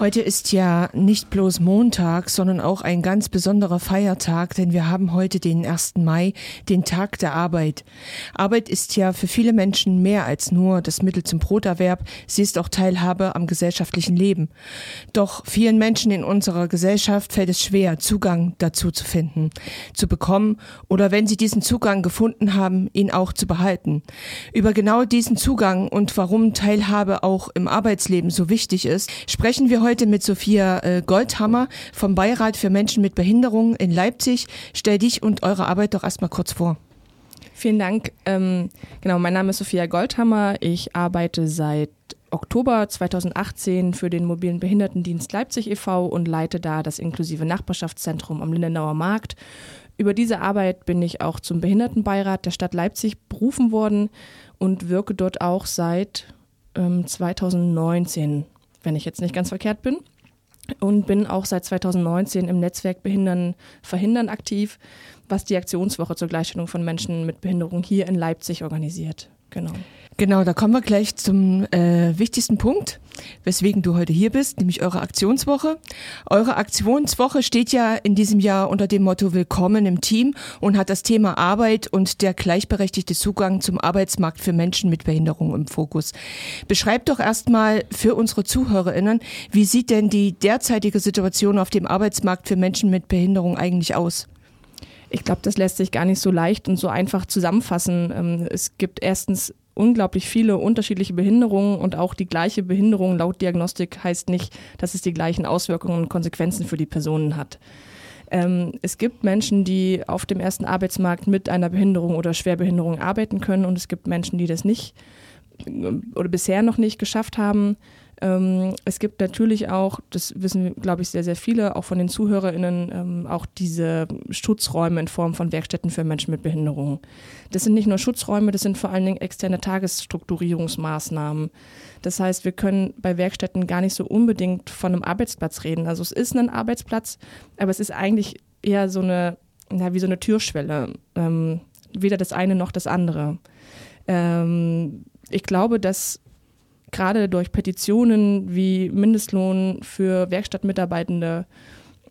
Heute 0.00 0.20
ist 0.20 0.52
ja 0.52 0.90
nicht 0.92 1.28
bloß 1.28 1.58
Montag, 1.58 2.30
sondern 2.30 2.60
auch 2.60 2.82
ein 2.82 3.02
ganz 3.02 3.28
besonderer 3.28 3.80
Feiertag, 3.80 4.54
denn 4.54 4.72
wir 4.72 4.88
haben 4.88 5.12
heute 5.12 5.40
den 5.40 5.66
1. 5.66 5.94
Mai, 5.96 6.34
den 6.68 6.84
Tag 6.84 7.18
der 7.18 7.34
Arbeit. 7.34 7.84
Arbeit 8.32 8.68
ist 8.68 8.94
ja 8.94 9.12
für 9.12 9.26
viele 9.26 9.52
Menschen 9.52 10.00
mehr 10.00 10.24
als 10.24 10.52
nur 10.52 10.82
das 10.82 11.02
Mittel 11.02 11.24
zum 11.24 11.40
Broterwerb, 11.40 12.04
sie 12.28 12.42
ist 12.42 12.58
auch 12.58 12.68
Teilhabe 12.68 13.34
am 13.34 13.48
gesellschaftlichen 13.48 14.14
Leben. 14.14 14.50
Doch 15.12 15.44
vielen 15.46 15.78
Menschen 15.78 16.12
in 16.12 16.22
unserer 16.22 16.68
Gesellschaft 16.68 17.32
fällt 17.32 17.48
es 17.48 17.60
schwer, 17.60 17.98
Zugang 17.98 18.54
dazu 18.58 18.92
zu 18.92 19.04
finden, 19.04 19.50
zu 19.94 20.06
bekommen 20.06 20.58
oder 20.86 21.10
wenn 21.10 21.26
sie 21.26 21.36
diesen 21.36 21.60
Zugang 21.60 22.02
gefunden 22.02 22.54
haben, 22.54 22.88
ihn 22.92 23.10
auch 23.10 23.32
zu 23.32 23.48
behalten. 23.48 24.04
Über 24.54 24.72
genau 24.72 25.04
diesen 25.04 25.36
Zugang 25.36 25.88
und 25.88 26.16
warum 26.16 26.54
Teilhabe 26.54 27.24
auch 27.24 27.48
im 27.48 27.66
Arbeitsleben 27.66 28.30
so 28.30 28.48
wichtig 28.48 28.86
ist, 28.86 29.10
sprechen 29.26 29.70
wir 29.70 29.80
heute 29.80 29.87
heute 29.88 30.06
mit 30.06 30.22
Sophia 30.22 30.80
äh, 30.80 31.02
Goldhammer 31.04 31.66
vom 31.94 32.14
Beirat 32.14 32.58
für 32.58 32.68
Menschen 32.68 33.00
mit 33.00 33.14
Behinderung 33.14 33.74
in 33.76 33.90
Leipzig. 33.90 34.46
Stell 34.74 34.98
dich 34.98 35.22
und 35.22 35.42
eure 35.42 35.66
Arbeit 35.66 35.94
doch 35.94 36.04
erstmal 36.04 36.28
kurz 36.28 36.52
vor. 36.52 36.76
Vielen 37.54 37.78
Dank. 37.78 38.12
Ähm, 38.26 38.68
genau, 39.00 39.18
mein 39.18 39.32
Name 39.32 39.48
ist 39.48 39.56
Sophia 39.56 39.86
Goldhammer. 39.86 40.56
Ich 40.60 40.94
arbeite 40.94 41.48
seit 41.48 41.88
Oktober 42.30 42.86
2018 42.86 43.94
für 43.94 44.10
den 44.10 44.26
mobilen 44.26 44.60
Behindertendienst 44.60 45.32
Leipzig 45.32 45.70
e.V. 45.70 46.04
und 46.04 46.28
leite 46.28 46.60
da 46.60 46.82
das 46.82 46.98
inklusive 46.98 47.46
Nachbarschaftszentrum 47.46 48.42
am 48.42 48.52
Lindenauer 48.52 48.92
Markt. 48.92 49.36
Über 49.96 50.12
diese 50.12 50.40
Arbeit 50.40 50.84
bin 50.84 51.00
ich 51.00 51.22
auch 51.22 51.40
zum 51.40 51.62
Behindertenbeirat 51.62 52.44
der 52.44 52.50
Stadt 52.50 52.74
Leipzig 52.74 53.16
berufen 53.30 53.72
worden 53.72 54.10
und 54.58 54.90
wirke 54.90 55.14
dort 55.14 55.40
auch 55.40 55.64
seit 55.64 56.26
ähm, 56.74 57.06
2019 57.06 58.44
wenn 58.82 58.96
ich 58.96 59.04
jetzt 59.04 59.20
nicht 59.20 59.34
ganz 59.34 59.48
verkehrt 59.48 59.82
bin. 59.82 59.98
Und 60.80 61.06
bin 61.06 61.26
auch 61.26 61.46
seit 61.46 61.64
2019 61.64 62.46
im 62.46 62.60
Netzwerk 62.60 63.02
Behindern 63.02 63.54
verhindern 63.82 64.28
aktiv, 64.28 64.78
was 65.26 65.46
die 65.46 65.56
Aktionswoche 65.56 66.14
zur 66.14 66.28
Gleichstellung 66.28 66.66
von 66.66 66.84
Menschen 66.84 67.24
mit 67.24 67.40
Behinderung 67.40 67.82
hier 67.82 68.06
in 68.06 68.14
Leipzig 68.14 68.64
organisiert. 68.64 69.30
Genau. 69.50 69.72
Genau, 70.20 70.42
da 70.42 70.52
kommen 70.52 70.74
wir 70.74 70.80
gleich 70.80 71.14
zum 71.14 71.64
äh, 71.70 72.18
wichtigsten 72.18 72.58
Punkt, 72.58 72.98
weswegen 73.44 73.82
du 73.82 73.94
heute 73.94 74.12
hier 74.12 74.30
bist, 74.30 74.58
nämlich 74.58 74.82
eure 74.82 75.00
Aktionswoche. 75.00 75.78
Eure 76.28 76.56
Aktionswoche 76.56 77.44
steht 77.44 77.70
ja 77.70 77.94
in 77.94 78.16
diesem 78.16 78.40
Jahr 78.40 78.68
unter 78.68 78.88
dem 78.88 79.04
Motto 79.04 79.32
Willkommen 79.32 79.86
im 79.86 80.00
Team 80.00 80.34
und 80.58 80.76
hat 80.76 80.90
das 80.90 81.04
Thema 81.04 81.38
Arbeit 81.38 81.86
und 81.86 82.20
der 82.20 82.34
gleichberechtigte 82.34 83.14
Zugang 83.14 83.60
zum 83.60 83.78
Arbeitsmarkt 83.78 84.40
für 84.40 84.52
Menschen 84.52 84.90
mit 84.90 85.04
Behinderung 85.04 85.54
im 85.54 85.68
Fokus. 85.68 86.10
Beschreibt 86.66 87.10
doch 87.10 87.20
erstmal 87.20 87.84
für 87.92 88.16
unsere 88.16 88.42
ZuhörerInnen, 88.42 89.20
wie 89.52 89.64
sieht 89.64 89.88
denn 89.88 90.10
die 90.10 90.32
derzeitige 90.32 90.98
Situation 90.98 91.60
auf 91.60 91.70
dem 91.70 91.86
Arbeitsmarkt 91.86 92.48
für 92.48 92.56
Menschen 92.56 92.90
mit 92.90 93.06
Behinderung 93.06 93.56
eigentlich 93.56 93.94
aus? 93.94 94.26
Ich 95.10 95.24
glaube, 95.24 95.40
das 95.42 95.56
lässt 95.56 95.78
sich 95.78 95.90
gar 95.90 96.04
nicht 96.04 96.20
so 96.20 96.30
leicht 96.30 96.68
und 96.68 96.76
so 96.76 96.88
einfach 96.88 97.26
zusammenfassen. 97.26 98.12
Ähm, 98.14 98.48
es 98.50 98.76
gibt 98.78 99.02
erstens 99.02 99.54
unglaublich 99.74 100.28
viele 100.28 100.58
unterschiedliche 100.58 101.12
Behinderungen 101.12 101.78
und 101.78 101.94
auch 101.94 102.14
die 102.14 102.26
gleiche 102.26 102.64
Behinderung 102.64 103.16
laut 103.16 103.40
Diagnostik 103.40 104.02
heißt 104.02 104.28
nicht, 104.28 104.52
dass 104.78 104.94
es 104.94 105.02
die 105.02 105.14
gleichen 105.14 105.46
Auswirkungen 105.46 106.02
und 106.02 106.08
Konsequenzen 106.08 106.66
für 106.66 106.76
die 106.76 106.86
Personen 106.86 107.36
hat. 107.36 107.60
Ähm, 108.30 108.72
es 108.82 108.98
gibt 108.98 109.24
Menschen, 109.24 109.64
die 109.64 110.02
auf 110.06 110.26
dem 110.26 110.40
ersten 110.40 110.64
Arbeitsmarkt 110.64 111.28
mit 111.28 111.48
einer 111.48 111.70
Behinderung 111.70 112.16
oder 112.16 112.34
Schwerbehinderung 112.34 113.00
arbeiten 113.00 113.40
können 113.40 113.64
und 113.64 113.78
es 113.78 113.88
gibt 113.88 114.06
Menschen, 114.06 114.36
die 114.36 114.46
das 114.46 114.64
nicht 114.64 114.94
äh, 115.64 115.92
oder 116.14 116.28
bisher 116.28 116.62
noch 116.62 116.76
nicht 116.76 116.98
geschafft 116.98 117.38
haben. 117.38 117.76
Ähm, 118.20 118.74
es 118.84 118.98
gibt 118.98 119.20
natürlich 119.20 119.70
auch, 119.70 120.00
das 120.10 120.32
wissen, 120.36 120.74
glaube 120.76 121.02
ich, 121.02 121.10
sehr, 121.10 121.22
sehr 121.22 121.36
viele, 121.36 121.76
auch 121.76 121.84
von 121.84 121.98
den 121.98 122.08
ZuhörerInnen, 122.08 122.90
ähm, 122.92 123.26
auch 123.26 123.46
diese 123.46 124.08
Schutzräume 124.30 125.00
in 125.00 125.08
Form 125.08 125.34
von 125.34 125.52
Werkstätten 125.52 125.90
für 125.90 126.04
Menschen 126.04 126.32
mit 126.32 126.42
Behinderung. 126.42 127.00
Das 127.52 127.64
sind 127.64 127.74
nicht 127.74 127.86
nur 127.86 127.98
Schutzräume, 127.98 128.50
das 128.50 128.62
sind 128.62 128.76
vor 128.76 128.90
allen 128.90 129.06
Dingen 129.06 129.20
externe 129.20 129.60
Tagesstrukturierungsmaßnahmen. 129.60 131.50
Das 132.02 132.18
heißt, 132.18 132.44
wir 132.44 132.52
können 132.52 132.94
bei 132.98 133.16
Werkstätten 133.16 133.66
gar 133.66 133.80
nicht 133.80 133.94
so 133.94 134.04
unbedingt 134.04 134.70
von 134.70 134.92
einem 134.92 135.04
Arbeitsplatz 135.04 135.64
reden. 135.64 135.86
Also 135.86 136.02
es 136.02 136.12
ist 136.12 136.36
ein 136.36 136.50
Arbeitsplatz, 136.50 137.18
aber 137.56 137.70
es 137.70 137.80
ist 137.80 137.92
eigentlich 137.92 138.40
eher 138.62 138.88
so 138.88 139.00
eine, 139.00 139.36
na, 139.70 139.94
wie 139.94 140.00
so 140.00 140.06
eine 140.06 140.18
Türschwelle. 140.18 140.94
Ähm, 141.14 141.60
weder 141.96 142.16
das 142.16 142.32
eine 142.32 142.54
noch 142.54 142.72
das 142.72 142.86
andere. 142.86 143.38
Ähm, 144.06 145.04
ich 145.30 145.42
glaube, 145.42 145.78
dass 145.80 146.20
gerade 146.90 147.28
durch 147.28 147.52
Petitionen 147.52 148.54
wie 148.54 148.90
Mindestlohn 148.90 149.80
für 149.82 150.30
Werkstattmitarbeitende 150.30 151.46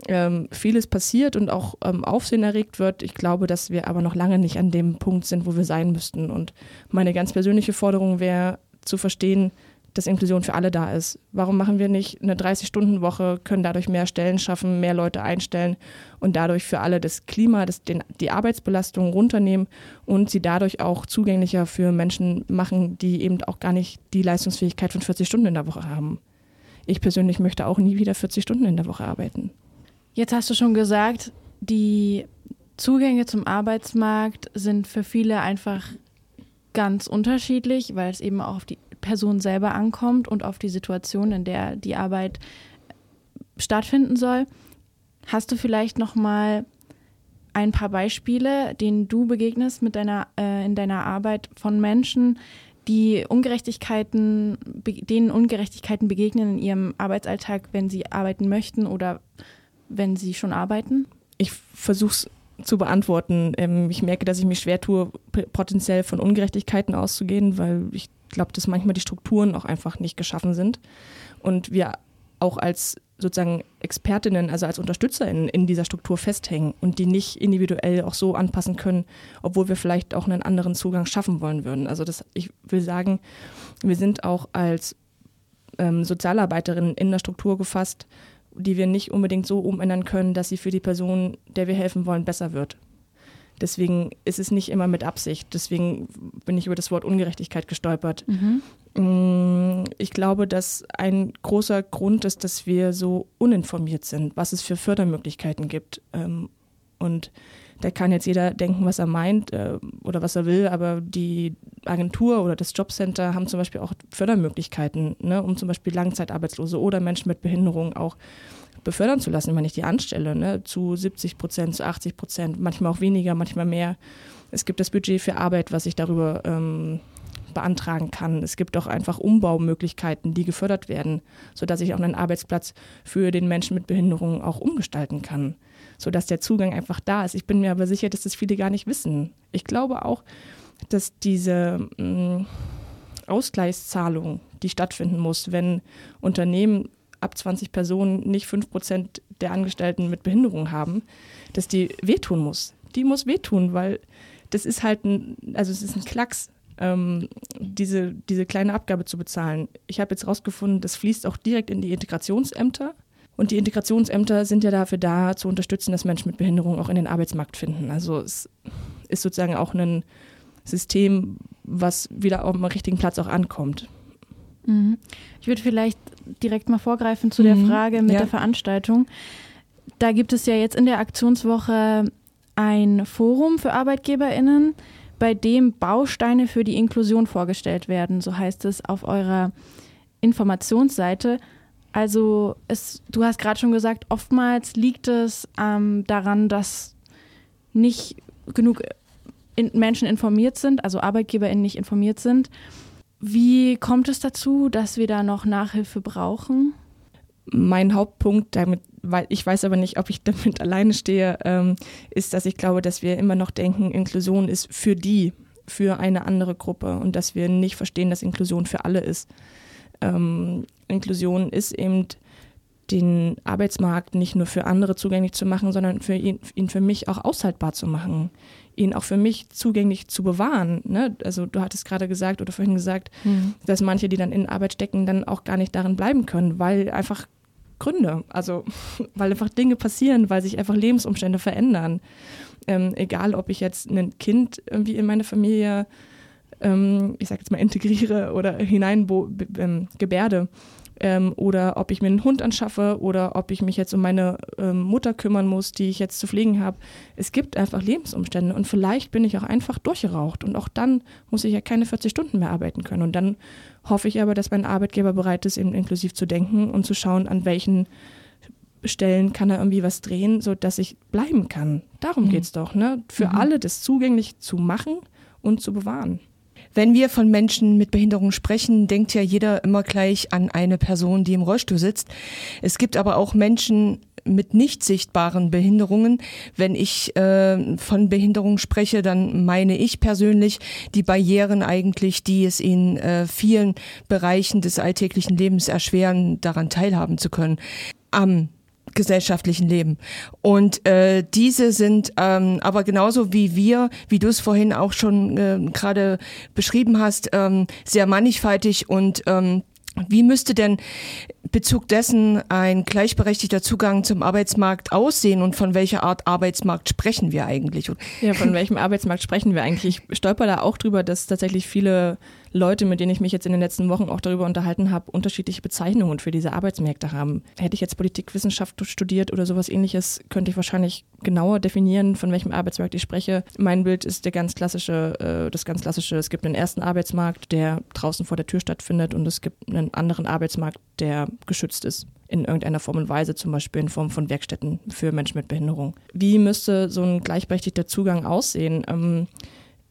ähm, 0.08 0.48
vieles 0.52 0.88
passiert 0.88 1.36
und 1.36 1.50
auch 1.50 1.76
ähm, 1.84 2.06
Aufsehen 2.06 2.44
erregt 2.44 2.80
wird. 2.80 3.02
Ich 3.02 3.14
glaube, 3.14 3.48
dass 3.48 3.72
wir 3.72 3.88
aber 3.88 4.02
noch 4.02 4.16
lange 4.16 4.38
nicht 4.38 4.58
an 4.58 4.72
dem 4.72 4.98
Punkt 5.00 5.26
sind, 5.26 5.46
wo 5.46 5.56
wir 5.56 5.66
sein 5.66 5.92
müssten. 5.92 6.30
Und 6.30 6.54
meine 6.90 7.14
ganz 7.14 7.34
persönliche 7.34 7.74
Forderung 7.74 8.20
wäre 8.20 8.60
zu 8.86 8.98
verstehen, 8.98 9.52
dass 9.98 10.08
Inklusion 10.08 10.44
für 10.44 10.54
alle 10.54 10.70
da 10.70 10.94
ist. 10.94 11.20
Warum 11.32 11.58
machen 11.58 11.80
wir 11.80 11.90
nicht 11.90 12.22
eine 12.22 12.36
30-Stunden-Woche, 12.36 13.40
können 13.44 13.64
dadurch 13.64 13.90
mehr 13.90 14.06
Stellen 14.06 14.38
schaffen, 14.38 14.80
mehr 14.80 14.94
Leute 14.94 15.24
einstellen 15.24 15.76
und 16.20 16.36
dadurch 16.36 16.64
für 16.64 16.80
alle 16.80 17.00
das 17.00 17.26
Klima, 17.26 17.66
das, 17.66 17.82
den, 17.82 18.04
die 18.20 18.30
Arbeitsbelastung 18.30 19.12
runternehmen 19.12 19.68
und 20.06 20.30
sie 20.30 20.42
dadurch 20.42 20.80
auch 20.80 21.06
zugänglicher 21.06 21.66
für 21.66 21.92
Menschen 21.92 22.46
machen, 22.48 22.98
die 22.98 23.24
eben 23.24 23.42
auch 23.44 23.60
gar 23.60 23.74
nicht 23.74 24.00
die 24.14 24.22
Leistungsfähigkeit 24.22 24.92
von 24.92 25.02
40 25.02 25.28
Stunden 25.28 25.48
in 25.48 25.56
der 25.56 25.68
Woche 25.68 25.84
haben. 25.84 26.20
Ich 26.86 27.02
persönlich 27.02 27.40
möchte 27.40 27.66
auch 27.66 27.80
nie 27.80 27.98
wieder 27.98 28.16
40 28.16 28.44
Stunden 28.44 28.66
in 28.66 28.78
der 28.78 28.86
Woche 28.86 29.06
arbeiten. 29.06 29.52
Jetzt 30.14 30.34
hast 30.34 30.50
du 30.50 30.54
schon 30.54 30.74
gesagt, 30.74 31.32
die 31.60 32.26
Zugänge 32.78 33.26
zum 33.26 33.46
Arbeitsmarkt 33.48 34.52
sind 34.54 34.88
für 34.88 35.04
viele 35.04 35.42
einfach 35.42 35.84
ganz 36.74 37.08
unterschiedlich, 37.08 37.96
weil 37.96 38.12
es 38.12 38.22
eben 38.22 38.40
auch 38.40 38.58
auf 38.58 38.66
die 38.66 38.78
Person 39.08 39.40
selber 39.40 39.74
ankommt 39.74 40.28
und 40.28 40.44
auf 40.44 40.60
die 40.60 40.68
Situation, 40.68 41.32
in 41.32 41.46
der 41.46 41.78
die 41.78 41.96
Arbeit 41.96 42.40
stattfinden 43.56 44.18
soll. 44.18 44.48
Hast 45.28 45.50
du 45.50 45.56
vielleicht 45.56 45.98
noch 45.98 46.16
mal 46.16 46.66
ein 47.54 47.72
paar 47.72 47.88
Beispiele, 47.88 48.76
denen 48.76 49.08
du 49.08 49.26
begegnest 49.26 49.82
mit 49.82 49.96
deiner, 49.96 50.28
äh, 50.38 50.66
in 50.66 50.76
deiner 50.76 51.06
Arbeit 51.06 51.50
von 51.56 51.80
Menschen, 51.80 52.38
die 52.90 53.26
Ungerechtigkeiten, 53.28 54.58
denen 54.84 55.32
Ungerechtigkeiten 55.32 56.10
begegnen 56.10 56.58
in 56.58 56.60
ihrem 56.60 56.94
Arbeitsalltag, 56.98 57.70
wenn 57.72 57.90
sie 57.90 58.12
arbeiten 58.12 58.50
möchten 58.50 58.86
oder 58.86 59.22
wenn 59.88 60.18
sie 60.18 60.34
schon 60.34 60.52
arbeiten? 60.52 61.08
Ich 61.38 61.52
versuche 61.52 62.12
es 62.12 62.30
zu 62.64 62.78
beantworten. 62.78 63.54
Ähm, 63.58 63.90
ich 63.90 64.04
merke, 64.04 64.26
dass 64.26 64.40
ich 64.40 64.46
mich 64.46 64.60
schwer 64.60 64.82
tue, 64.82 65.12
potenziell 65.54 66.04
von 66.04 66.20
Ungerechtigkeiten 66.20 66.96
auszugehen, 66.96 67.58
weil 67.58 67.88
ich 67.92 68.10
glaube, 68.30 68.54
dass 68.54 68.68
manchmal 68.68 68.94
die 68.94 69.02
Strukturen 69.02 69.56
auch 69.56 69.66
einfach 69.66 70.00
nicht 70.00 70.18
geschaffen 70.18 70.54
sind 70.54 70.80
und 71.40 71.72
wir 71.72 71.94
auch 72.40 72.58
als 72.58 72.98
sozusagen 73.20 73.64
Expertinnen, 73.80 74.50
also 74.50 74.68
als 74.68 74.78
UnterstützerInnen 74.78 75.50
in 75.50 75.66
dieser 75.66 75.86
Struktur 75.86 76.18
festhängen 76.18 76.76
und 76.82 77.00
die 77.00 77.08
nicht 77.08 77.38
individuell 77.38 78.04
auch 78.04 78.14
so 78.14 78.36
anpassen 78.36 78.76
können, 78.76 79.06
obwohl 79.42 79.68
wir 79.70 79.76
vielleicht 79.76 80.14
auch 80.14 80.28
einen 80.28 80.44
anderen 80.44 80.76
Zugang 80.76 81.08
schaffen 81.08 81.42
wollen 81.42 81.66
würden. 81.66 81.88
Also 81.88 82.04
das, 82.04 82.24
ich 82.36 82.52
will 82.64 82.82
sagen, 82.82 83.20
wir 83.82 83.96
sind 83.96 84.24
auch 84.24 84.50
als 84.54 84.96
ähm, 85.80 86.04
Sozialarbeiterinnen 86.04 86.94
in 86.94 87.10
der 87.10 87.20
Struktur 87.20 87.58
gefasst, 87.58 88.06
die 88.58 88.78
wir 88.78 88.88
nicht 88.88 89.12
unbedingt 89.12 89.46
so 89.46 89.60
umändern 89.60 90.06
können, 90.06 90.34
dass 90.34 90.50
sie 90.50 90.58
für 90.58 90.72
die 90.72 90.80
Person, 90.80 91.38
der 91.48 91.68
wir 91.68 91.76
helfen 91.76 92.06
wollen, 92.06 92.26
besser 92.26 92.54
wird. 92.54 92.78
Deswegen 93.60 94.12
ist 94.24 94.40
es 94.40 94.52
nicht 94.52 94.70
immer 94.70 94.88
mit 94.88 95.04
Absicht. 95.04 95.54
Deswegen 95.54 96.08
bin 96.46 96.58
ich 96.58 96.68
über 96.68 96.76
das 96.76 96.92
Wort 96.92 97.06
Ungerechtigkeit 97.06 97.68
gestolpert. 97.68 98.24
Mhm. 98.28 98.62
Mm, 98.96 99.86
ich 99.98 100.12
glaube, 100.12 100.48
dass 100.48 100.84
ein 100.96 101.34
großer 101.42 101.82
Grund 101.82 102.26
ist, 102.26 102.44
dass 102.44 102.68
wir 102.68 102.94
so 102.94 103.28
uninformiert 103.40 104.06
sind, 104.06 104.38
was 104.38 104.54
es 104.54 104.62
für 104.62 104.76
Fördermöglichkeiten 104.76 105.68
gibt. 105.68 106.02
Und 107.00 107.32
da 107.82 107.92
kann 107.92 108.12
jetzt 108.12 108.26
jeder 108.26 108.54
denken, 108.54 108.86
was 108.86 109.00
er 109.00 109.06
meint 109.06 109.54
äh, 109.54 109.78
oder 110.04 110.22
was 110.22 110.36
er 110.36 110.46
will, 110.46 110.68
aber 110.68 111.00
die 111.02 111.56
Agentur 111.86 112.44
oder 112.44 112.56
das 112.56 112.74
Jobcenter 112.76 113.36
haben 113.36 113.48
zum 113.48 113.60
Beispiel 113.60 113.82
auch 113.82 113.94
Fördermöglichkeiten, 114.12 115.16
ne, 115.20 115.44
um 115.44 115.58
zum 115.58 115.68
Beispiel 115.68 115.94
Langzeitarbeitslose 115.94 116.80
oder 116.80 117.00
Menschen 117.00 117.30
mit 117.30 117.42
Behinderung 117.42 117.96
auch 117.96 118.18
befördern 118.84 119.20
zu 119.20 119.30
lassen, 119.30 119.56
wenn 119.56 119.66
ich 119.66 119.74
die 119.74 119.84
anstelle, 119.84 120.36
ne, 120.36 120.64
zu 120.64 120.96
70 120.96 121.38
Prozent, 121.38 121.76
zu 121.76 121.86
80 121.86 122.18
Prozent, 122.18 122.60
manchmal 122.60 122.92
auch 122.92 123.02
weniger, 123.02 123.36
manchmal 123.36 123.66
mehr. 123.66 123.98
Es 124.50 124.66
gibt 124.66 124.80
das 124.80 124.90
Budget 124.90 125.22
für 125.22 125.38
Arbeit, 125.38 125.72
was 125.72 125.86
ich 125.86 125.96
darüber 125.96 126.42
ähm, 126.46 127.02
beantragen 127.54 128.12
kann. 128.12 128.44
Es 128.44 128.56
gibt 128.56 128.78
auch 128.78 128.86
einfach 128.86 129.18
Umbaumöglichkeiten, 129.18 130.34
die 130.34 130.46
gefördert 130.46 130.90
werden, 130.90 131.22
sodass 131.56 131.82
ich 131.82 131.94
auch 131.94 132.00
einen 132.00 132.14
Arbeitsplatz 132.14 132.74
für 133.04 133.32
den 133.32 133.48
Menschen 133.48 133.74
mit 133.74 133.88
Behinderung 133.88 134.44
auch 134.44 134.60
umgestalten 134.60 135.24
kann, 135.24 135.56
sodass 135.98 136.28
der 136.28 136.40
Zugang 136.40 136.74
einfach 136.74 137.00
da 137.00 137.26
ist. 137.26 137.34
Ich 137.34 137.46
bin 137.46 137.60
mir 137.60 137.72
aber 137.72 137.88
sicher, 137.88 138.10
dass 138.10 138.22
das 138.22 138.36
viele 138.36 138.56
gar 138.56 138.70
nicht 138.70 138.86
wissen. 138.86 139.34
Ich 139.52 139.64
glaube 139.64 140.06
auch, 140.06 140.24
dass 140.90 141.18
diese 141.18 141.88
mh, 141.98 142.40
mm, 142.40 142.46
Ausgleichszahlung, 143.26 144.40
die 144.62 144.70
stattfinden 144.70 145.18
muss, 145.18 145.52
wenn 145.52 145.82
Unternehmen 146.22 146.90
ab 147.20 147.38
20 147.38 147.72
Personen 147.72 148.20
nicht 148.20 148.46
5 148.46 148.70
Prozent 148.70 149.22
der 149.42 149.52
Angestellten 149.52 150.10
mit 150.10 150.24
Behinderung 150.24 150.72
haben, 150.72 151.04
dass 151.54 151.68
die 151.68 151.90
wehtun 152.02 152.40
muss. 152.40 152.74
Die 152.96 153.04
muss 153.04 153.26
wehtun, 153.26 153.74
weil 153.74 154.00
das 154.50 154.66
ist 154.66 154.84
halt 154.84 155.04
ein, 155.04 155.36
also 155.56 155.72
es 155.72 155.82
ist 155.82 155.96
ein 155.96 156.06
Klacks, 156.06 156.50
ähm, 156.80 157.30
diese, 157.60 158.14
diese 158.30 158.46
kleine 158.46 158.74
Abgabe 158.74 159.06
zu 159.06 159.18
bezahlen. 159.18 159.68
Ich 159.88 160.00
habe 160.00 160.12
jetzt 160.12 160.28
rausgefunden, 160.28 160.82
das 160.82 160.96
fließt 160.96 161.26
auch 161.26 161.38
direkt 161.38 161.70
in 161.70 161.82
die 161.82 161.94
Integrationsämter. 161.94 162.94
Und 163.36 163.52
die 163.52 163.58
Integrationsämter 163.58 164.46
sind 164.46 164.64
ja 164.64 164.72
dafür 164.72 164.98
da, 164.98 165.36
zu 165.36 165.48
unterstützen, 165.48 165.92
dass 165.92 166.06
Menschen 166.06 166.30
mit 166.30 166.38
Behinderung 166.38 166.80
auch 166.80 166.90
in 166.90 166.96
den 166.96 167.08
Arbeitsmarkt 167.08 167.56
finden. 167.56 167.92
Also 167.92 168.20
es 168.20 168.50
ist 169.10 169.22
sozusagen 169.22 169.56
auch 169.56 169.74
ein 169.74 170.04
System, 170.64 171.38
was 171.64 172.10
wieder 172.12 172.46
auf 172.46 172.56
dem 172.56 172.66
richtigen 172.66 172.98
Platz 172.98 173.20
auch 173.20 173.28
ankommt. 173.28 173.88
Mhm. 174.66 174.98
Ich 175.40 175.48
würde 175.48 175.62
vielleicht 175.62 176.00
direkt 176.44 176.68
mal 176.68 176.80
vorgreifen 176.80 177.32
zu 177.32 177.44
der 177.44 177.56
mhm. 177.56 177.68
Frage 177.68 178.02
mit 178.02 178.14
ja. 178.14 178.20
der 178.20 178.28
Veranstaltung. 178.28 179.06
Da 180.00 180.12
gibt 180.12 180.34
es 180.34 180.46
ja 180.46 180.56
jetzt 180.56 180.76
in 180.76 180.86
der 180.86 181.00
Aktionswoche 181.00 182.06
ein 182.56 183.06
Forum 183.06 183.60
für 183.60 183.74
ArbeitgeberInnen, 183.74 184.76
bei 185.20 185.34
dem 185.34 185.74
Bausteine 185.74 186.48
für 186.48 186.64
die 186.64 186.76
Inklusion 186.76 187.28
vorgestellt 187.28 187.88
werden. 187.88 188.22
So 188.22 188.38
heißt 188.38 188.66
es 188.66 188.84
auf 188.84 189.04
eurer 189.04 189.52
Informationsseite. 190.22 191.40
Also 191.92 192.56
es, 192.68 193.02
du 193.10 193.24
hast 193.24 193.40
gerade 193.40 193.60
schon 193.60 193.72
gesagt, 193.72 194.06
oftmals 194.10 194.76
liegt 194.76 195.08
es 195.08 195.48
ähm, 195.60 196.04
daran, 196.06 196.50
dass 196.50 196.96
nicht 197.74 198.18
genug 198.54 198.82
in 199.56 199.72
Menschen 199.74 200.08
informiert 200.08 200.58
sind, 200.58 200.84
also 200.84 201.00
ArbeitgeberInnen 201.00 201.62
nicht 201.62 201.78
informiert 201.78 202.20
sind. 202.20 202.50
Wie 203.20 203.78
kommt 203.78 204.10
es 204.10 204.20
dazu, 204.20 204.70
dass 204.70 204.98
wir 204.98 205.08
da 205.08 205.24
noch 205.24 205.46
Nachhilfe 205.46 206.02
brauchen? 206.02 206.74
Mein 207.52 207.94
Hauptpunkt, 207.94 208.56
damit, 208.56 208.82
weil 209.02 209.26
ich 209.30 209.46
weiß 209.46 209.64
aber 209.64 209.78
nicht, 209.78 209.98
ob 209.98 210.10
ich 210.10 210.24
damit 210.24 210.62
alleine 210.62 210.94
stehe, 210.94 211.38
ähm, 211.46 211.76
ist, 212.10 212.34
dass 212.34 212.46
ich 212.46 212.58
glaube, 212.58 212.82
dass 212.82 213.02
wir 213.02 213.18
immer 213.18 213.36
noch 213.36 213.52
denken, 213.52 213.92
Inklusion 213.92 214.48
ist 214.50 214.74
für 214.74 214.96
die, 214.96 215.34
für 215.68 216.00
eine 216.00 216.26
andere 216.26 216.56
Gruppe 216.56 216.98
und 216.98 217.16
dass 217.16 217.36
wir 217.36 217.50
nicht 217.50 217.76
verstehen, 217.76 218.10
dass 218.10 218.24
Inklusion 218.24 218.66
für 218.66 218.86
alle 218.86 219.00
ist. 219.00 219.30
Ähm, 220.02 220.66
Inklusion 220.88 221.50
ist 221.50 221.74
eben 221.74 222.08
den 222.92 223.36
Arbeitsmarkt 223.44 224.16
nicht 224.16 224.36
nur 224.36 224.46
für 224.46 224.66
andere 224.66 224.96
zugänglich 224.96 225.34
zu 225.34 225.46
machen, 225.46 225.72
sondern 225.72 226.02
für 226.02 226.16
ihn, 226.16 226.40
ihn 226.56 226.70
für 226.70 226.82
mich 226.82 227.10
auch 227.10 227.24
aushaltbar 227.24 227.74
zu 227.74 227.86
machen, 227.86 228.30
ihn 228.76 228.94
auch 228.94 229.04
für 229.04 229.18
mich 229.18 229.50
zugänglich 229.50 230.08
zu 230.08 230.24
bewahren. 230.24 230.82
Ne? 230.86 231.16
Also 231.24 231.46
du 231.46 231.60
hattest 231.60 231.86
gerade 231.86 232.08
gesagt 232.08 232.42
oder 232.42 232.54
vorhin 232.54 232.76
gesagt, 232.76 233.12
mhm. 233.24 233.56
dass 233.66 233.82
manche, 233.82 234.08
die 234.08 234.18
dann 234.18 234.32
in 234.32 234.48
Arbeit 234.48 234.74
stecken, 234.74 235.06
dann 235.06 235.26
auch 235.26 235.44
gar 235.44 235.58
nicht 235.58 235.76
darin 235.76 235.96
bleiben 235.96 236.26
können, 236.26 236.60
weil 236.60 236.90
einfach 236.90 237.28
Gründe, 237.80 238.24
also 238.30 238.66
weil 239.16 239.32
einfach 239.32 239.50
Dinge 239.50 239.76
passieren, 239.76 240.30
weil 240.30 240.42
sich 240.42 240.58
einfach 240.58 240.76
Lebensumstände 240.76 241.40
verändern. 241.40 242.02
Ähm, 242.68 242.94
egal, 242.96 243.36
ob 243.36 243.50
ich 243.50 243.60
jetzt 243.60 243.90
ein 243.90 244.18
Kind 244.18 244.62
irgendwie 244.70 244.96
in 244.96 245.06
meine 245.06 245.24
Familie, 245.24 245.88
ähm, 246.60 247.16
ich 247.20 247.30
sag 247.30 247.40
jetzt 247.40 247.52
mal, 247.52 247.60
integriere 247.60 248.34
oder 248.34 248.58
hinein 248.58 249.08
ähm, 249.58 249.88
gebärde 249.98 250.50
ähm, 251.00 251.34
oder 251.36 251.78
ob 251.78 251.92
ich 251.92 252.02
mir 252.02 252.08
einen 252.08 252.24
Hund 252.24 252.42
anschaffe 252.42 252.98
oder 253.00 253.36
ob 253.36 253.52
ich 253.52 253.62
mich 253.62 253.78
jetzt 253.78 253.94
um 253.94 254.02
meine 254.02 254.38
ähm, 254.58 254.82
Mutter 254.82 255.14
kümmern 255.14 255.48
muss, 255.48 255.72
die 255.72 255.90
ich 255.90 256.00
jetzt 256.00 256.20
zu 256.20 256.28
pflegen 256.28 256.60
habe. 256.60 256.78
Es 257.16 257.32
gibt 257.32 257.58
einfach 257.58 257.82
Lebensumstände 257.82 258.54
und 258.54 258.68
vielleicht 258.68 259.12
bin 259.12 259.24
ich 259.24 259.38
auch 259.38 259.44
einfach 259.44 259.78
durchgeraucht 259.80 260.44
und 260.44 260.56
auch 260.56 260.68
dann 260.68 261.04
muss 261.30 261.44
ich 261.44 261.54
ja 261.54 261.62
keine 261.62 261.86
40 261.86 262.10
Stunden 262.10 262.40
mehr 262.40 262.52
arbeiten 262.52 262.84
können. 262.84 263.04
Und 263.04 263.14
dann 263.14 263.38
hoffe 263.86 264.08
ich 264.08 264.22
aber, 264.22 264.34
dass 264.34 264.52
mein 264.52 264.66
Arbeitgeber 264.66 265.14
bereit 265.14 265.46
ist, 265.46 265.58
eben 265.58 265.74
inklusiv 265.74 266.14
zu 266.14 266.26
denken 266.26 266.72
und 266.72 266.86
zu 266.86 266.94
schauen, 266.94 267.28
an 267.28 267.46
welchen 267.46 267.88
Stellen 268.84 269.34
kann 269.34 269.50
er 269.50 269.58
irgendwie 269.58 269.84
was 269.84 270.02
drehen, 270.02 270.42
sodass 270.42 270.78
ich 270.78 270.98
bleiben 271.12 271.48
kann. 271.48 271.82
Darum 272.00 272.26
mhm. 272.26 272.30
geht 272.30 272.44
es 272.44 272.52
doch, 272.52 272.76
ne? 272.76 273.04
Für 273.10 273.28
mhm. 273.28 273.36
alle 273.36 273.60
das 273.60 273.82
zugänglich 273.82 274.40
zu 274.40 274.58
machen 274.58 275.00
und 275.42 275.62
zu 275.62 275.74
bewahren. 275.74 276.20
Wenn 276.78 276.94
wir 276.94 277.10
von 277.10 277.32
Menschen 277.32 277.78
mit 277.80 277.90
Behinderung 277.90 278.32
sprechen, 278.32 278.86
denkt 278.86 279.16
ja 279.16 279.22
jeder 279.24 279.64
immer 279.64 279.82
gleich 279.82 280.32
an 280.32 280.52
eine 280.52 280.78
Person, 280.78 281.24
die 281.24 281.34
im 281.34 281.42
Rollstuhl 281.42 281.80
sitzt. 281.80 282.08
Es 282.62 282.78
gibt 282.78 282.98
aber 282.98 283.18
auch 283.18 283.34
Menschen 283.34 284.02
mit 284.26 284.54
nicht 284.54 284.84
sichtbaren 284.84 285.50
Behinderungen. 285.50 286.20
Wenn 286.56 286.76
ich 286.76 287.16
äh, 287.16 287.78
von 287.78 288.10
Behinderung 288.10 288.60
spreche, 288.60 289.02
dann 289.02 289.44
meine 289.44 289.76
ich 289.76 290.00
persönlich 290.00 290.60
die 290.94 291.02
Barrieren 291.02 291.64
eigentlich, 291.64 292.24
die 292.24 292.46
es 292.46 292.60
in 292.60 292.98
äh, 292.98 293.26
vielen 293.26 293.74
Bereichen 294.08 294.62
des 294.62 294.78
alltäglichen 294.78 295.36
Lebens 295.36 295.70
erschweren, 295.70 296.40
daran 296.42 296.70
teilhaben 296.70 297.18
zu 297.18 297.32
können. 297.32 297.58
Am 298.12 298.50
gesellschaftlichen 298.98 299.70
Leben. 299.70 299.98
Und 300.42 300.86
äh, 300.86 301.24
diese 301.34 301.72
sind 301.72 302.12
ähm, 302.18 302.60
aber 302.62 302.84
genauso 302.84 303.32
wie 303.32 303.56
wir, 303.56 303.90
wie 304.10 304.20
du 304.20 304.28
es 304.28 304.42
vorhin 304.42 304.74
auch 304.74 304.92
schon 304.92 305.38
äh, 305.38 305.60
gerade 305.72 306.18
beschrieben 306.54 307.00
hast, 307.00 307.30
ähm, 307.32 307.68
sehr 307.86 308.08
mannigfaltig 308.08 308.90
und 308.90 309.22
ähm, 309.28 309.64
wie 310.10 310.22
müsste 310.22 310.54
denn 310.54 310.78
Bezug 311.52 311.88
dessen 311.88 312.42
ein 312.50 312.84
gleichberechtigter 312.84 313.62
Zugang 313.62 314.04
zum 314.04 314.22
Arbeitsmarkt 314.22 314.92
aussehen 314.92 315.42
und 315.42 315.56
von 315.56 315.74
welcher 315.74 316.04
Art 316.04 316.28
Arbeitsmarkt 316.28 316.90
sprechen 316.90 317.32
wir 317.32 317.46
eigentlich? 317.46 317.90
Ja, 318.22 318.34
von 318.34 318.54
welchem 318.54 318.78
Arbeitsmarkt 318.78 319.24
sprechen 319.24 319.56
wir 319.56 319.64
eigentlich? 319.64 320.02
Ich 320.10 320.18
stolper 320.18 320.46
da 320.46 320.62
auch 320.62 320.78
drüber, 320.78 321.04
dass 321.04 321.26
tatsächlich 321.26 321.68
viele 321.68 322.18
Leute, 322.58 322.86
mit 322.86 323.00
denen 323.00 323.12
ich 323.12 323.22
mich 323.22 323.32
jetzt 323.32 323.46
in 323.46 323.52
den 323.52 323.62
letzten 323.62 323.90
Wochen 323.90 324.10
auch 324.10 324.20
darüber 324.20 324.46
unterhalten 324.46 324.92
habe, 324.92 325.12
unterschiedliche 325.12 325.62
Bezeichnungen 325.62 326.20
für 326.20 326.32
diese 326.32 326.54
Arbeitsmärkte 326.54 327.12
haben. 327.12 327.44
Hätte 327.58 327.76
ich 327.76 327.82
jetzt 327.82 327.98
Politikwissenschaft 327.98 328.84
studiert 328.86 329.32
oder 329.32 329.46
sowas 329.46 329.70
ähnliches, 329.70 330.20
könnte 330.30 330.52
ich 330.52 330.58
wahrscheinlich 330.58 331.06
genauer 331.22 331.60
definieren, 331.60 332.16
von 332.16 332.32
welchem 332.32 332.52
Arbeitsmarkt 332.52 332.96
ich 332.96 333.02
spreche. 333.02 333.44
Mein 333.58 333.84
Bild 333.84 334.06
ist 334.06 334.26
der 334.26 334.32
ganz 334.32 334.56
klassische, 334.56 335.14
äh, 335.20 335.52
das 335.52 335.66
ganz 335.66 335.82
klassische, 335.82 336.18
es 336.18 336.30
gibt 336.30 336.46
einen 336.46 336.56
ersten 336.56 336.82
Arbeitsmarkt, 336.82 337.52
der 337.52 337.82
draußen 337.94 338.26
vor 338.26 338.38
der 338.38 338.48
Tür 338.48 338.60
stattfindet 338.60 339.14
und 339.14 339.26
es 339.28 339.42
gibt 339.42 339.68
einen 339.70 339.94
anderen 339.94 340.26
Arbeitsmarkt, 340.26 340.80
der 341.00 341.28
geschützt 341.46 341.86
ist 341.86 342.08
in 342.28 342.44
irgendeiner 342.44 342.80
Form 342.80 342.98
und 342.98 343.08
Weise, 343.08 343.36
zum 343.36 343.52
Beispiel 343.52 343.82
in 343.82 343.90
Form 343.90 344.10
von 344.10 344.30
Werkstätten 344.30 344.80
für 344.90 345.12
Menschen 345.12 345.38
mit 345.38 345.48
Behinderung. 345.48 345.96
Wie 346.14 346.40
müsste 346.40 346.90
so 346.90 347.02
ein 347.02 347.22
gleichberechtigter 347.22 347.88
Zugang 347.88 348.26
aussehen? 348.26 348.84
Ähm, 348.88 349.28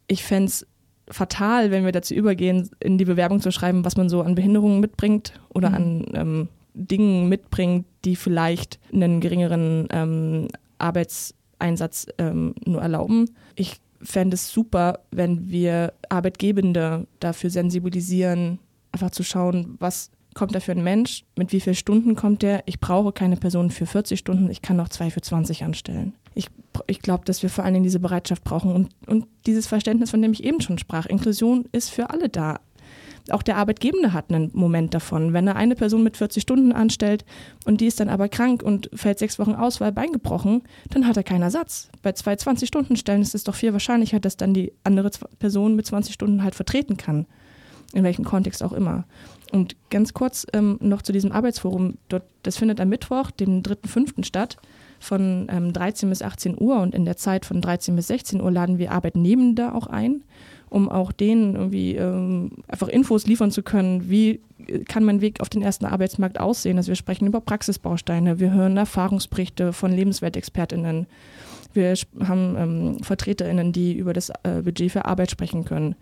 ich 0.07 0.23
fände 0.23 0.47
es 0.47 0.67
fatal, 1.09 1.71
wenn 1.71 1.85
wir 1.85 1.93
dazu 1.93 2.15
übergehen, 2.15 2.71
in 2.81 2.99
die 2.99 3.05
Bewerbung 3.05 3.41
zu 3.41 3.53
schreiben, 3.53 3.85
was 3.85 3.97
man 3.97 4.09
so 4.09 4.23
an 4.23 4.35
Behinderungen 4.35 4.81
mitbringt 4.81 5.33
oder 5.55 5.71
mhm. 5.71 5.75
an 5.75 6.07
ähm, 6.15 6.49
Dingen 6.75 7.29
mitbringt, 7.29 7.87
die 8.05 8.17
vielleicht 8.17 8.79
einen 8.93 9.21
geringeren 9.21 9.89
ähm, 9.91 10.49
Arbeitseinsatz 10.79 12.07
ähm, 12.19 12.55
nur 12.65 12.83
erlauben. 12.83 13.31
Ich 13.55 13.77
fände 14.03 14.35
es 14.35 14.51
super, 14.51 15.01
wenn 15.11 15.51
wir 15.51 15.95
Arbeitgebende 16.09 17.07
dafür 17.21 17.51
sensibilisieren, 17.51 18.59
einfach 18.93 19.11
zu 19.11 19.23
schauen, 19.23 19.77
was 19.79 20.11
kommt 20.35 20.55
da 20.55 20.61
für 20.61 20.73
ein 20.73 20.85
Mensch, 20.85 21.25
mit 21.37 21.53
wie 21.53 21.61
vielen 21.61 21.77
Stunden 21.77 22.15
kommt 22.15 22.43
der. 22.43 22.63
Ich 22.67 22.79
brauche 22.79 23.13
keine 23.13 23.37
Person 23.37 23.71
für 23.71 23.87
40 23.87 24.19
Stunden, 24.19 24.51
ich 24.51 24.61
kann 24.61 24.79
auch 24.81 24.91
zwei 24.91 25.11
für 25.11 25.23
20 25.23 25.65
anstellen 25.65 26.15
ich 26.87 27.01
glaube, 27.01 27.25
dass 27.25 27.43
wir 27.43 27.51
vor 27.51 27.65
allen 27.65 27.75
Dingen 27.75 27.85
diese 27.85 28.01
Bereitschaft 28.01 28.45
brauchen 28.45 28.73
und, 28.73 28.91
und 29.07 29.27
dieses 29.47 29.67
Verständnis, 29.67 30.11
von 30.11 30.23
dem 30.23 30.33
ich 30.33 30.45
eben 30.45 30.61
schon 30.61 30.79
sprach. 30.79 31.07
Inklusion 31.07 31.67
ist 31.73 31.91
für 31.91 32.11
alle 32.11 32.29
da. 32.29 32.61
Auch 33.31 33.43
der 33.43 33.57
Arbeitgebende 33.57 34.13
hat 34.13 34.31
einen 34.31 34.51
Moment 34.55 34.95
davon. 34.95 35.33
Wenn 35.33 35.49
er 35.49 35.57
eine 35.57 35.75
Person 35.75 36.05
mit 36.05 36.17
40 36.17 36.43
Stunden 36.43 36.73
anstellt 36.73 37.25
und 37.65 37.81
die 37.81 37.87
ist 37.87 37.99
dann 37.99 38.09
aber 38.09 38.29
krank 38.29 38.63
und 38.63 38.89
fällt 38.95 39.19
sechs 39.19 39.39
Wochen 39.39 39.55
aus, 39.55 39.81
weil 39.81 39.91
Bein 39.91 40.13
gebrochen, 40.13 40.63
dann 40.91 41.07
hat 41.07 41.17
er 41.17 41.25
keinen 41.25 41.43
Ersatz. 41.43 41.89
Bei 42.03 42.13
zwei 42.13 42.35
20-Stunden-Stellen 42.35 43.23
ist 43.23 43.35
es 43.35 43.45
doch 43.45 43.57
viel 43.57 43.73
wahrscheinlicher, 43.73 44.21
dass 44.21 44.37
dann 44.37 44.55
die 44.55 44.73
andere 44.85 45.11
Person 45.39 45.75
mit 45.75 45.87
20 45.87 46.15
Stunden 46.15 46.45
halt 46.45 46.55
vertreten 46.55 46.97
kann. 46.97 47.27
In 47.93 48.05
welchem 48.05 48.25
Kontext 48.25 48.63
auch 48.63 48.73
immer. 48.73 49.05
Und 49.53 49.77
ganz 49.91 50.13
kurz 50.13 50.47
ähm, 50.53 50.77
noch 50.81 51.03
zu 51.03 51.13
diesem 51.13 51.33
Arbeitsforum. 51.33 51.99
Dort, 52.09 52.25
das 52.43 52.57
findet 52.57 52.81
am 52.81 52.89
Mittwoch, 52.89 53.31
dem 53.31 53.63
3.5. 53.63 54.25
statt 54.25 54.57
von 54.99 55.47
ähm, 55.51 55.73
13 55.73 56.09
bis 56.09 56.23
18 56.23 56.57
Uhr 56.59 56.81
und 56.81 56.95
in 56.95 57.05
der 57.05 57.17
Zeit 57.17 57.45
von 57.45 57.61
13 57.61 57.97
bis 57.97 58.09
16 58.09 58.41
Uhr 58.41 58.51
laden 58.51 58.79
wir 58.79 58.93
Arbeitnehmende 58.93 59.75
auch 59.75 59.87
ein, 59.87 60.23
um 60.69 60.89
auch 60.89 61.13
denen 61.13 61.55
irgendwie 61.55 61.97
ähm, 61.97 62.53
einfach 62.69 62.89
Infos 62.89 63.27
liefern 63.27 63.51
zu 63.51 63.63
können, 63.63 64.11
wie 64.11 64.41
kann 64.89 65.05
mein 65.05 65.21
Weg 65.21 65.41
auf 65.41 65.49
den 65.49 65.63
ersten 65.63 65.85
Arbeitsmarkt 65.85 66.41
aussehen. 66.41 66.77
Also 66.77 66.89
wir 66.89 66.97
sprechen 66.97 67.27
über 67.27 67.41
Praxisbausteine, 67.41 68.41
wir 68.41 68.53
hören 68.53 68.77
Erfahrungsberichte 68.77 69.73
von 69.73 69.93
LebensweltexpertInnen, 69.93 71.07
wir 71.73 71.95
haben 72.27 72.57
ähm, 72.57 73.05
VertreterInnen, 73.05 73.73
die 73.73 73.93
über 73.95 74.13
das 74.13 74.31
äh, 74.43 74.63
Budget 74.65 74.93
für 74.93 75.05
Arbeit 75.05 75.31
sprechen 75.31 75.65
können. 75.65 75.95